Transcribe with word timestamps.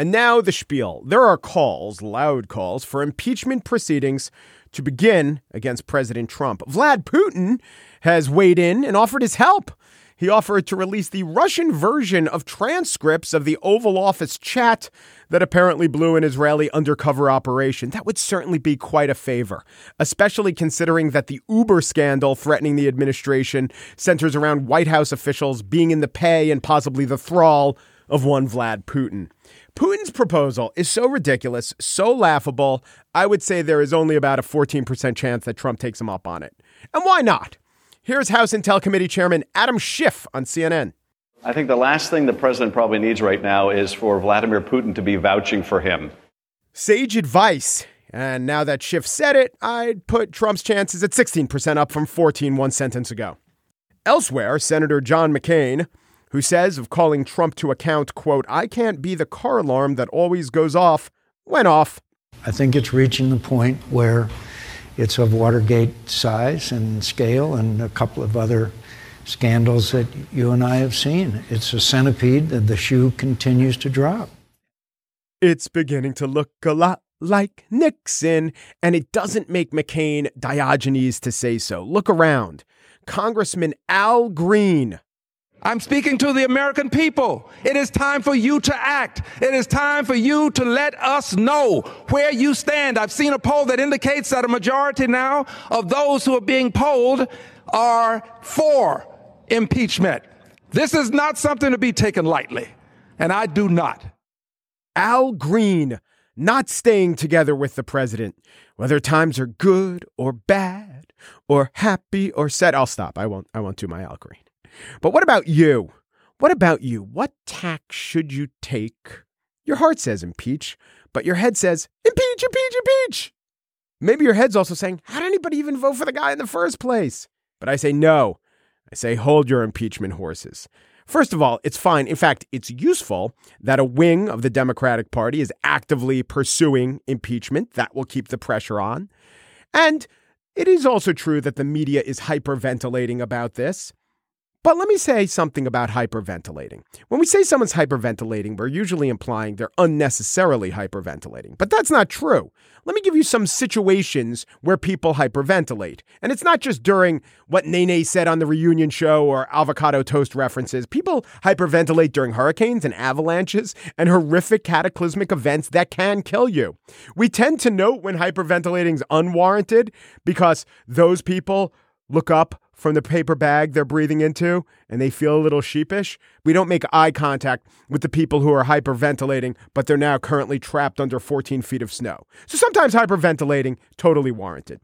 And 0.00 0.10
now 0.10 0.40
the 0.40 0.50
spiel. 0.50 1.02
There 1.04 1.26
are 1.26 1.36
calls, 1.36 2.00
loud 2.00 2.48
calls, 2.48 2.86
for 2.86 3.02
impeachment 3.02 3.64
proceedings 3.64 4.30
to 4.72 4.80
begin 4.80 5.42
against 5.52 5.86
President 5.86 6.30
Trump. 6.30 6.62
Vlad 6.62 7.04
Putin 7.04 7.60
has 8.00 8.30
weighed 8.30 8.58
in 8.58 8.82
and 8.82 8.96
offered 8.96 9.20
his 9.20 9.34
help. 9.34 9.70
He 10.16 10.30
offered 10.30 10.66
to 10.68 10.76
release 10.76 11.10
the 11.10 11.24
Russian 11.24 11.70
version 11.70 12.28
of 12.28 12.46
transcripts 12.46 13.34
of 13.34 13.44
the 13.44 13.58
Oval 13.62 13.98
Office 13.98 14.38
chat 14.38 14.88
that 15.28 15.42
apparently 15.42 15.86
blew 15.86 16.16
an 16.16 16.24
Israeli 16.24 16.70
undercover 16.70 17.30
operation. 17.30 17.90
That 17.90 18.06
would 18.06 18.16
certainly 18.16 18.58
be 18.58 18.78
quite 18.78 19.10
a 19.10 19.14
favor, 19.14 19.62
especially 19.98 20.54
considering 20.54 21.10
that 21.10 21.26
the 21.26 21.42
Uber 21.46 21.82
scandal 21.82 22.34
threatening 22.34 22.76
the 22.76 22.88
administration 22.88 23.70
centers 23.98 24.34
around 24.34 24.66
White 24.66 24.88
House 24.88 25.12
officials 25.12 25.60
being 25.60 25.90
in 25.90 26.00
the 26.00 26.08
pay 26.08 26.50
and 26.50 26.62
possibly 26.62 27.04
the 27.04 27.18
thrall 27.18 27.76
of 28.10 28.24
one 28.24 28.48
Vlad 28.48 28.84
Putin. 28.84 29.30
Putin's 29.74 30.10
proposal 30.10 30.72
is 30.76 30.90
so 30.90 31.08
ridiculous, 31.08 31.72
so 31.80 32.12
laughable, 32.12 32.84
I 33.14 33.26
would 33.26 33.42
say 33.42 33.62
there 33.62 33.80
is 33.80 33.92
only 33.92 34.16
about 34.16 34.38
a 34.38 34.42
14% 34.42 35.16
chance 35.16 35.44
that 35.44 35.56
Trump 35.56 35.78
takes 35.78 36.00
him 36.00 36.10
up 36.10 36.26
on 36.26 36.42
it. 36.42 36.54
And 36.92 37.04
why 37.04 37.20
not? 37.20 37.56
Here's 38.02 38.30
House 38.30 38.52
Intel 38.52 38.82
Committee 38.82 39.08
Chairman 39.08 39.44
Adam 39.54 39.78
Schiff 39.78 40.26
on 40.34 40.44
CNN. 40.44 40.92
I 41.42 41.52
think 41.52 41.68
the 41.68 41.76
last 41.76 42.10
thing 42.10 42.26
the 42.26 42.32
president 42.32 42.74
probably 42.74 42.98
needs 42.98 43.22
right 43.22 43.40
now 43.40 43.70
is 43.70 43.92
for 43.92 44.20
Vladimir 44.20 44.60
Putin 44.60 44.94
to 44.96 45.02
be 45.02 45.16
vouching 45.16 45.62
for 45.62 45.80
him. 45.80 46.10
Sage 46.72 47.16
advice. 47.16 47.86
And 48.12 48.44
now 48.44 48.64
that 48.64 48.82
Schiff 48.82 49.06
said 49.06 49.36
it, 49.36 49.54
I'd 49.62 50.06
put 50.06 50.32
Trump's 50.32 50.62
chances 50.62 51.02
at 51.04 51.12
16% 51.12 51.76
up 51.76 51.92
from 51.92 52.06
14 52.06 52.56
one 52.56 52.72
sentence 52.72 53.10
ago. 53.10 53.36
Elsewhere, 54.04 54.58
Senator 54.58 55.00
John 55.00 55.32
McCain, 55.32 55.86
who 56.30 56.40
says 56.40 56.78
of 56.78 56.90
calling 56.90 57.24
Trump 57.24 57.54
to 57.56 57.70
account, 57.70 58.14
quote, 58.14 58.44
I 58.48 58.66
can't 58.66 59.02
be 59.02 59.14
the 59.14 59.26
car 59.26 59.58
alarm 59.58 59.96
that 59.96 60.08
always 60.08 60.50
goes 60.50 60.74
off, 60.74 61.10
went 61.44 61.68
off. 61.68 62.00
I 62.46 62.50
think 62.50 62.74
it's 62.74 62.92
reaching 62.92 63.30
the 63.30 63.36
point 63.36 63.78
where 63.90 64.28
it's 64.96 65.18
of 65.18 65.32
Watergate 65.32 66.08
size 66.08 66.72
and 66.72 67.04
scale 67.04 67.54
and 67.54 67.82
a 67.82 67.88
couple 67.88 68.22
of 68.22 68.36
other 68.36 68.72
scandals 69.24 69.92
that 69.92 70.06
you 70.32 70.50
and 70.50 70.64
I 70.64 70.76
have 70.76 70.94
seen. 70.94 71.44
It's 71.50 71.72
a 71.72 71.80
centipede 71.80 72.48
that 72.48 72.66
the 72.66 72.76
shoe 72.76 73.12
continues 73.12 73.76
to 73.78 73.90
drop. 73.90 74.30
It's 75.40 75.68
beginning 75.68 76.14
to 76.14 76.26
look 76.26 76.50
a 76.64 76.74
lot 76.74 77.02
like 77.20 77.64
Nixon, 77.70 78.52
and 78.82 78.94
it 78.94 79.12
doesn't 79.12 79.50
make 79.50 79.72
McCain 79.72 80.28
Diogenes 80.38 81.20
to 81.20 81.32
say 81.32 81.58
so. 81.58 81.82
Look 81.82 82.08
around. 82.08 82.64
Congressman 83.06 83.74
Al 83.88 84.28
Green 84.28 85.00
I'm 85.62 85.80
speaking 85.80 86.16
to 86.18 86.32
the 86.32 86.44
American 86.44 86.88
people. 86.88 87.50
It 87.64 87.76
is 87.76 87.90
time 87.90 88.22
for 88.22 88.34
you 88.34 88.60
to 88.60 88.74
act. 88.74 89.22
It 89.42 89.52
is 89.52 89.66
time 89.66 90.04
for 90.06 90.14
you 90.14 90.50
to 90.52 90.64
let 90.64 91.00
us 91.02 91.36
know 91.36 91.82
where 92.08 92.32
you 92.32 92.54
stand. 92.54 92.98
I've 92.98 93.12
seen 93.12 93.32
a 93.32 93.38
poll 93.38 93.66
that 93.66 93.78
indicates 93.78 94.30
that 94.30 94.44
a 94.44 94.48
majority 94.48 95.06
now 95.06 95.46
of 95.70 95.88
those 95.90 96.24
who 96.24 96.34
are 96.34 96.40
being 96.40 96.72
polled 96.72 97.28
are 97.68 98.22
for 98.40 99.06
impeachment. 99.48 100.24
This 100.70 100.94
is 100.94 101.10
not 101.10 101.36
something 101.36 101.72
to 101.72 101.78
be 101.78 101.92
taken 101.92 102.24
lightly, 102.24 102.68
and 103.18 103.32
I 103.32 103.46
do 103.46 103.68
not. 103.68 104.04
Al 104.96 105.32
Green 105.32 106.00
not 106.36 106.68
staying 106.70 107.16
together 107.16 107.54
with 107.54 107.74
the 107.74 107.82
president, 107.82 108.36
whether 108.76 108.98
times 108.98 109.38
are 109.38 109.46
good 109.46 110.06
or 110.16 110.32
bad, 110.32 111.12
or 111.48 111.70
happy 111.74 112.32
or 112.32 112.48
sad. 112.48 112.74
I'll 112.74 112.86
stop. 112.86 113.18
I 113.18 113.26
won't. 113.26 113.46
I 113.52 113.60
won't 113.60 113.76
do 113.76 113.86
my 113.88 114.02
Al 114.02 114.16
Green. 114.18 114.40
But 115.00 115.12
what 115.12 115.22
about 115.22 115.48
you? 115.48 115.92
What 116.38 116.52
about 116.52 116.82
you? 116.82 117.02
What 117.02 117.32
tack 117.46 117.82
should 117.90 118.32
you 118.32 118.48
take? 118.62 119.22
Your 119.64 119.76
heart 119.76 119.98
says 119.98 120.22
impeach, 120.22 120.78
but 121.12 121.24
your 121.24 121.34
head 121.34 121.56
says 121.56 121.88
impeach, 122.04 122.42
impeach, 122.42 122.74
impeach. 122.78 123.34
Maybe 124.00 124.24
your 124.24 124.34
head's 124.34 124.56
also 124.56 124.74
saying, 124.74 125.02
how 125.04 125.20
did 125.20 125.26
anybody 125.26 125.58
even 125.58 125.76
vote 125.76 125.96
for 125.96 126.06
the 126.06 126.12
guy 126.12 126.32
in 126.32 126.38
the 126.38 126.46
first 126.46 126.78
place? 126.78 127.28
But 127.58 127.68
I 127.68 127.76
say 127.76 127.92
no. 127.92 128.38
I 128.90 128.94
say 128.94 129.14
hold 129.14 129.50
your 129.50 129.62
impeachment 129.62 130.14
horses. 130.14 130.68
First 131.06 131.32
of 131.32 131.42
all, 131.42 131.60
it's 131.62 131.76
fine. 131.76 132.06
In 132.06 132.16
fact, 132.16 132.46
it's 132.52 132.70
useful 132.70 133.34
that 133.60 133.78
a 133.78 133.84
wing 133.84 134.28
of 134.28 134.42
the 134.42 134.50
Democratic 134.50 135.10
Party 135.10 135.40
is 135.40 135.52
actively 135.64 136.22
pursuing 136.22 137.00
impeachment. 137.06 137.72
That 137.72 137.94
will 137.94 138.04
keep 138.04 138.28
the 138.28 138.38
pressure 138.38 138.80
on. 138.80 139.10
And 139.74 140.06
it 140.56 140.68
is 140.68 140.86
also 140.86 141.12
true 141.12 141.40
that 141.40 141.56
the 141.56 141.64
media 141.64 142.02
is 142.06 142.20
hyperventilating 142.20 143.20
about 143.20 143.54
this. 143.54 143.92
But 144.62 144.76
let 144.76 144.88
me 144.88 144.98
say 144.98 145.24
something 145.24 145.66
about 145.66 145.88
hyperventilating. 145.88 146.82
When 147.08 147.18
we 147.18 147.24
say 147.24 147.44
someone's 147.44 147.72
hyperventilating, 147.72 148.58
we're 148.58 148.66
usually 148.66 149.08
implying 149.08 149.56
they're 149.56 149.70
unnecessarily 149.78 150.72
hyperventilating. 150.72 151.56
But 151.56 151.70
that's 151.70 151.90
not 151.90 152.10
true. 152.10 152.52
Let 152.84 152.94
me 152.94 153.00
give 153.00 153.16
you 153.16 153.22
some 153.22 153.46
situations 153.46 154.44
where 154.60 154.76
people 154.76 155.14
hyperventilate. 155.14 156.00
And 156.20 156.30
it's 156.30 156.44
not 156.44 156.60
just 156.60 156.82
during 156.82 157.22
what 157.46 157.64
Nene 157.64 158.04
said 158.04 158.28
on 158.28 158.38
the 158.38 158.44
reunion 158.44 158.90
show 158.90 159.24
or 159.24 159.48
avocado 159.50 160.02
toast 160.02 160.34
references. 160.34 160.84
People 160.84 161.24
hyperventilate 161.42 162.12
during 162.12 162.32
hurricanes 162.32 162.84
and 162.84 162.92
avalanches 162.94 163.74
and 163.96 164.10
horrific 164.10 164.62
cataclysmic 164.62 165.32
events 165.32 165.70
that 165.70 165.90
can 165.90 166.20
kill 166.20 166.50
you. 166.50 166.76
We 167.16 167.30
tend 167.30 167.60
to 167.60 167.70
note 167.70 168.02
when 168.02 168.18
hyperventilating 168.18 168.94
is 168.94 169.04
unwarranted 169.08 169.90
because 170.26 170.66
those 170.86 171.22
people 171.22 171.72
look 172.10 172.30
up 172.30 172.60
from 172.80 172.94
the 172.94 173.02
paper 173.02 173.34
bag 173.34 173.74
they're 173.74 173.84
breathing 173.84 174.22
into 174.22 174.64
and 174.88 175.00
they 175.00 175.10
feel 175.10 175.36
a 175.36 175.38
little 175.38 175.60
sheepish. 175.60 176.18
We 176.46 176.54
don't 176.54 176.68
make 176.68 176.82
eye 176.92 177.10
contact 177.10 177.66
with 177.90 178.00
the 178.00 178.08
people 178.08 178.40
who 178.40 178.50
are 178.54 178.64
hyperventilating, 178.64 179.54
but 179.74 179.86
they're 179.86 179.98
now 179.98 180.16
currently 180.16 180.58
trapped 180.58 180.98
under 180.98 181.20
14 181.20 181.60
feet 181.60 181.82
of 181.82 181.92
snow. 181.92 182.26
So 182.46 182.56
sometimes 182.56 182.94
hyperventilating, 182.94 183.76
totally 183.98 184.30
warranted. 184.30 184.80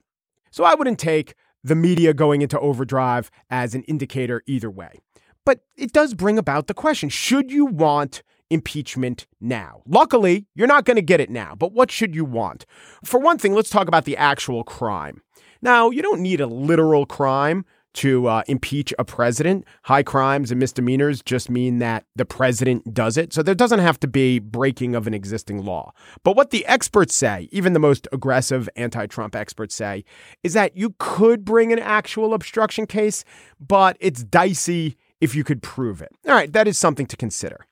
So 0.50 0.62
I 0.62 0.74
wouldn't 0.74 0.98
take 0.98 1.34
the 1.64 1.74
media 1.74 2.12
going 2.12 2.42
into 2.42 2.60
overdrive 2.60 3.30
as 3.48 3.74
an 3.74 3.82
indicator 3.84 4.42
either 4.46 4.70
way. 4.70 5.00
But 5.46 5.60
it 5.74 5.92
does 5.92 6.12
bring 6.12 6.36
about 6.36 6.66
the 6.66 6.74
question 6.74 7.08
should 7.08 7.50
you 7.50 7.64
want 7.64 8.22
impeachment 8.50 9.26
now? 9.40 9.80
Luckily, 9.86 10.46
you're 10.54 10.66
not 10.66 10.84
going 10.84 10.96
to 10.96 11.02
get 11.02 11.20
it 11.20 11.30
now, 11.30 11.54
but 11.54 11.72
what 11.72 11.90
should 11.90 12.14
you 12.14 12.26
want? 12.26 12.66
For 13.02 13.18
one 13.18 13.38
thing, 13.38 13.54
let's 13.54 13.70
talk 13.70 13.88
about 13.88 14.04
the 14.04 14.18
actual 14.18 14.64
crime. 14.64 15.22
Now, 15.62 15.90
you 15.90 16.02
don't 16.02 16.20
need 16.20 16.40
a 16.40 16.46
literal 16.46 17.06
crime 17.06 17.64
to 17.96 18.26
uh, 18.28 18.42
impeach 18.46 18.92
a 18.98 19.04
president. 19.04 19.64
High 19.84 20.02
crimes 20.02 20.50
and 20.50 20.60
misdemeanors 20.60 21.22
just 21.22 21.50
mean 21.50 21.78
that 21.78 22.04
the 22.14 22.24
president 22.24 22.94
does 22.94 23.16
it. 23.16 23.32
So 23.32 23.42
there 23.42 23.54
doesn't 23.54 23.78
have 23.78 23.98
to 24.00 24.06
be 24.06 24.38
breaking 24.38 24.94
of 24.94 25.06
an 25.06 25.14
existing 25.14 25.64
law. 25.64 25.92
But 26.22 26.36
what 26.36 26.50
the 26.50 26.64
experts 26.66 27.14
say, 27.14 27.48
even 27.52 27.72
the 27.72 27.78
most 27.78 28.06
aggressive 28.12 28.68
anti 28.76 29.06
Trump 29.06 29.34
experts 29.34 29.74
say, 29.74 30.04
is 30.42 30.52
that 30.52 30.76
you 30.76 30.94
could 30.98 31.44
bring 31.44 31.72
an 31.72 31.78
actual 31.78 32.34
obstruction 32.34 32.86
case, 32.86 33.24
but 33.58 33.96
it's 34.00 34.22
dicey 34.22 34.96
if 35.20 35.34
you 35.34 35.44
could 35.44 35.62
prove 35.62 36.02
it. 36.02 36.12
All 36.26 36.34
right, 36.34 36.52
that 36.52 36.68
is 36.68 36.78
something 36.78 37.06
to 37.06 37.16
consider. 37.16 37.66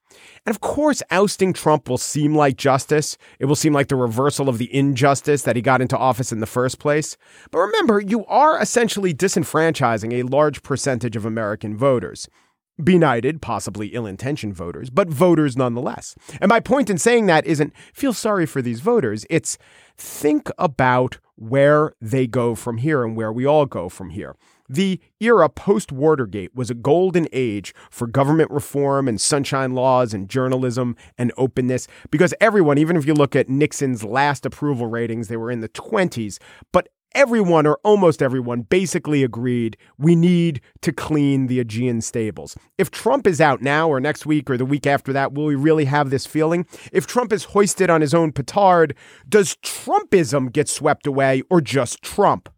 And 0.46 0.54
of 0.54 0.60
course, 0.60 1.02
ousting 1.10 1.52
Trump 1.52 1.88
will 1.88 1.98
seem 1.98 2.34
like 2.34 2.56
justice. 2.56 3.16
It 3.38 3.46
will 3.46 3.56
seem 3.56 3.72
like 3.72 3.88
the 3.88 3.96
reversal 3.96 4.48
of 4.48 4.58
the 4.58 4.74
injustice 4.74 5.42
that 5.42 5.56
he 5.56 5.62
got 5.62 5.80
into 5.80 5.98
office 5.98 6.32
in 6.32 6.40
the 6.40 6.46
first 6.46 6.78
place. 6.78 7.16
But 7.50 7.58
remember, 7.58 8.00
you 8.00 8.24
are 8.26 8.60
essentially 8.60 9.12
disenfranchising 9.12 10.12
a 10.12 10.22
large 10.22 10.62
percentage 10.62 11.16
of 11.16 11.26
American 11.26 11.76
voters. 11.76 12.28
Benighted, 12.82 13.40
possibly 13.40 13.88
ill 13.88 14.06
intentioned 14.06 14.54
voters, 14.54 14.90
but 14.90 15.08
voters 15.08 15.56
nonetheless. 15.56 16.16
And 16.40 16.48
my 16.48 16.58
point 16.58 16.90
in 16.90 16.98
saying 16.98 17.26
that 17.26 17.46
isn't 17.46 17.72
feel 17.92 18.12
sorry 18.12 18.46
for 18.46 18.60
these 18.60 18.80
voters, 18.80 19.24
it's 19.30 19.58
think 19.96 20.50
about 20.58 21.18
where 21.36 21.94
they 22.00 22.26
go 22.26 22.56
from 22.56 22.78
here 22.78 23.04
and 23.04 23.16
where 23.16 23.32
we 23.32 23.46
all 23.46 23.66
go 23.66 23.88
from 23.88 24.10
here. 24.10 24.34
The 24.68 25.00
era 25.20 25.48
post 25.48 25.92
Watergate 25.92 26.54
was 26.54 26.70
a 26.70 26.74
golden 26.74 27.28
age 27.32 27.74
for 27.90 28.06
government 28.06 28.50
reform 28.50 29.08
and 29.08 29.20
sunshine 29.20 29.74
laws 29.74 30.14
and 30.14 30.28
journalism 30.28 30.96
and 31.18 31.32
openness 31.36 31.86
because 32.10 32.32
everyone, 32.40 32.78
even 32.78 32.96
if 32.96 33.06
you 33.06 33.14
look 33.14 33.36
at 33.36 33.48
Nixon's 33.48 34.04
last 34.04 34.46
approval 34.46 34.86
ratings, 34.86 35.28
they 35.28 35.36
were 35.36 35.50
in 35.50 35.60
the 35.60 35.68
20s, 35.68 36.38
but 36.72 36.88
everyone 37.14 37.66
or 37.66 37.78
almost 37.84 38.22
everyone 38.22 38.62
basically 38.62 39.22
agreed 39.22 39.76
we 39.98 40.16
need 40.16 40.60
to 40.82 40.92
clean 40.92 41.46
the 41.46 41.62
Augean 41.62 42.02
stables. 42.02 42.56
If 42.76 42.90
Trump 42.90 43.26
is 43.26 43.40
out 43.40 43.62
now 43.62 43.88
or 43.88 44.00
next 44.00 44.26
week 44.26 44.50
or 44.50 44.56
the 44.56 44.64
week 44.64 44.86
after 44.86 45.12
that, 45.12 45.32
will 45.32 45.44
we 45.44 45.54
really 45.54 45.84
have 45.84 46.10
this 46.10 46.26
feeling? 46.26 46.66
If 46.92 47.06
Trump 47.06 47.32
is 47.32 47.44
hoisted 47.44 47.90
on 47.90 48.00
his 48.00 48.14
own 48.14 48.32
petard, 48.32 48.96
does 49.28 49.56
Trumpism 49.56 50.52
get 50.52 50.68
swept 50.68 51.06
away 51.06 51.42
or 51.50 51.60
just 51.60 52.02
Trump? 52.02 52.48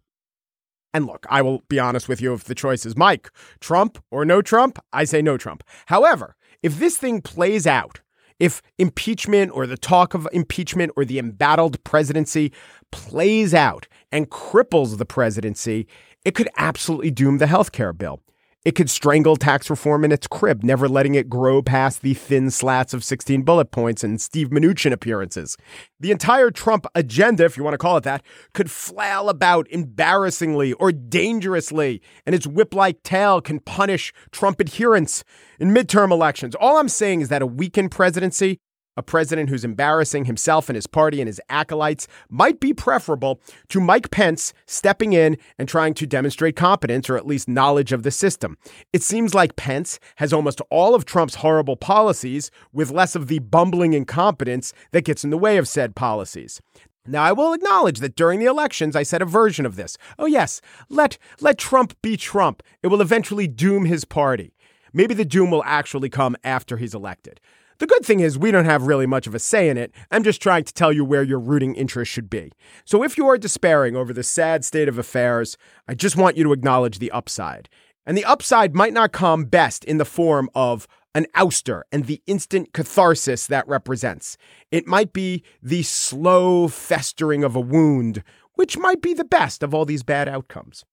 And 0.97 1.05
look, 1.05 1.27
I 1.29 1.43
will 1.43 1.63
be 1.69 1.79
honest 1.79 2.09
with 2.09 2.23
you 2.23 2.33
if 2.33 2.45
the 2.45 2.55
choice 2.55 2.87
is 2.87 2.97
Mike, 2.97 3.31
Trump 3.61 4.03
or 4.11 4.25
no 4.25 4.41
Trump, 4.41 4.79
I 4.95 5.05
say 5.05 5.21
no 5.21 5.37
Trump. 5.37 5.63
However, 5.89 6.37
if 6.63 6.79
this 6.79 6.97
thing 6.97 7.21
plays 7.21 7.67
out, 7.67 8.01
if 8.41 8.63
impeachment 8.79 9.53
or 9.53 9.67
the 9.67 9.77
talk 9.77 10.15
of 10.15 10.27
impeachment 10.33 10.93
or 10.97 11.05
the 11.05 11.19
embattled 11.19 11.85
presidency 11.85 12.51
plays 12.93 13.53
out 13.53 13.87
and 14.11 14.31
cripples 14.31 14.97
the 14.97 15.05
presidency, 15.05 15.87
it 16.25 16.35
could 16.35 16.49
absolutely 16.57 17.11
doom 17.11 17.37
the 17.37 17.47
health 17.47 17.73
care 17.73 17.93
bill. 17.93 18.23
It 18.67 18.75
could 18.75 18.91
strangle 18.91 19.37
tax 19.37 19.71
reform 19.71 20.05
in 20.05 20.11
its 20.11 20.27
crib, 20.27 20.65
never 20.65 20.89
letting 20.89 21.15
it 21.15 21.31
grow 21.31 21.63
past 21.63 22.03
the 22.03 22.15
thin 22.15 22.51
slats 22.51 22.93
of 22.93 23.05
16 23.05 23.43
bullet 23.43 23.71
points 23.71 24.03
and 24.03 24.21
Steve 24.21 24.49
Mnuchin 24.49 24.91
appearances. 24.91 25.57
The 26.01 26.11
entire 26.11 26.51
Trump 26.51 26.85
agenda, 26.93 27.45
if 27.45 27.57
you 27.57 27.63
want 27.63 27.75
to 27.75 27.79
call 27.79 27.97
it 27.97 28.03
that, 28.03 28.25
could 28.55 28.69
flail 28.69 29.29
about 29.29 29.69
embarrassingly 29.71 30.73
or 30.73 30.91
dangerously, 30.91 32.03
and 32.27 32.35
its 32.35 32.45
whip 32.45 32.75
like 32.75 33.05
tail 33.05 33.41
can 33.41 33.61
punish 33.61 34.13
Trump 34.33 34.61
adherents 34.61 35.23
in 35.61 35.73
midterm 35.73 36.11
elections. 36.11 36.57
All 36.57 36.79
I'm 36.79 36.89
saying 36.89 37.21
is 37.21 37.29
that 37.29 37.43
a 37.43 37.47
weakened 37.47 37.93
presidency 37.93 38.59
a 38.97 39.03
president 39.03 39.51
who's 39.51 39.65
embarrassing 39.65 40.25
himself 40.25 40.69
and 40.69 40.77
his 40.77 40.87
party 40.87 41.21
and 41.21 41.29
his 41.29 41.41
acolytes 41.49 42.09
might 42.29 42.61
be 42.61 42.73
preferable 42.73 43.41
to 43.69 43.81
Mike 43.81 44.11
Pence 44.11 44.53
stepping 44.67 45.13
in 45.13 45.37
and 45.59 45.69
trying 45.69 45.95
to 45.95 46.07
demonstrate 46.07 46.57
competence 46.57 47.11
or 47.11 47.17
at 47.17 47.27
least 47.27 47.49
knowledge 47.49 47.93
of 47.93 48.03
the 48.03 48.11
system. 48.11 48.57
It 48.93 49.03
seems 49.03 49.35
like 49.35 49.57
Pence 49.57 49.99
has 50.17 50.33
almost 50.33 50.61
all 50.71 50.95
of 50.95 51.05
Trump's 51.05 51.37
horrible 51.37 51.77
policies 51.77 52.51
with 52.73 52.91
less 52.91 53.15
of 53.15 53.29
the 53.29 53.41
bumbling 53.41 53.93
incompetence 53.93 54.73
that 54.93 55.05
gets 55.05 55.25
in 55.25 55.31
the 55.31 55.39
way 55.39 55.57
of 55.57 55.69
said 55.69 55.95
policies. 55.95 56.61
Now, 57.09 57.23
I 57.23 57.33
will 57.33 57.53
acknowledge 57.53 58.01
that 58.01 58.17
during 58.17 58.41
the 58.41 58.47
elections, 58.47 58.97
I 58.97 59.05
said 59.05 59.23
a 59.23 59.27
version 59.27 59.65
of 59.65 59.77
this. 59.77 59.97
Oh, 60.19 60.27
yes, 60.27 60.61
let, 60.89 61.19
let 61.41 61.57
Trump 61.57 61.95
be 62.03 62.17
Trump. 62.17 62.63
It 62.83 62.89
will 62.89 63.01
eventually 63.01 63.47
doom 63.47 63.85
his 63.85 64.05
party. 64.05 64.55
Maybe 64.93 65.15
the 65.15 65.25
doom 65.25 65.51
will 65.51 65.63
actually 65.65 66.09
come 66.09 66.37
after 66.43 66.79
he's 66.79 66.95
elected. 66.95 67.41
The 67.79 67.87
good 67.87 68.07
thing 68.07 68.21
is, 68.21 68.39
we 68.39 68.51
don't 68.51 68.65
have 68.65 68.87
really 68.87 69.07
much 69.07 69.27
of 69.27 69.35
a 69.35 69.39
say 69.39 69.69
in 69.69 69.77
it. 69.77 69.93
I'm 70.11 70.23
just 70.23 70.41
trying 70.41 70.65
to 70.65 70.73
tell 70.73 70.93
you 70.93 71.05
where 71.05 71.23
your 71.23 71.39
rooting 71.39 71.75
interest 71.75 72.11
should 72.11 72.31
be. 72.31 72.53
So 72.85 73.03
if 73.03 73.19
you 73.19 73.29
are 73.29 73.37
despairing 73.37 73.97
over 73.97 74.13
the 74.13 74.23
sad 74.23 74.65
state 74.65 74.89
of 74.89 74.99
affairs, 74.99 75.59
I 75.87 75.95
just 75.95 76.17
want 76.17 76.37
you 76.37 76.45
to 76.45 76.53
acknowledge 76.53 76.99
the 76.99 77.11
upside. 77.11 77.69
And 78.07 78.17
the 78.17 78.25
upside 78.25 78.75
might 78.75 78.93
not 78.93 79.13
come 79.13 79.45
best 79.45 79.85
in 79.85 79.99
the 79.99 80.05
form 80.05 80.49
of 80.55 80.87
an 81.15 81.27
ouster 81.35 81.83
and 81.93 82.05
the 82.05 82.23
instant 82.27 82.73
catharsis 82.73 83.47
that 83.47 83.67
represents. 83.69 84.37
It 84.71 84.87
might 84.87 85.13
be 85.13 85.43
the 85.63 85.83
slow 85.83 86.69
festering 86.69 87.43
of 87.45 87.57
a 87.57 87.61
wound, 87.61 88.23
which 88.55 88.79
might 88.79 89.03
be 89.03 89.13
the 89.13 89.25
best 89.25 89.63
of 89.63 89.75
all 89.75 89.85
these 89.85 90.03
bad 90.03 90.29
outcomes. 90.29 90.85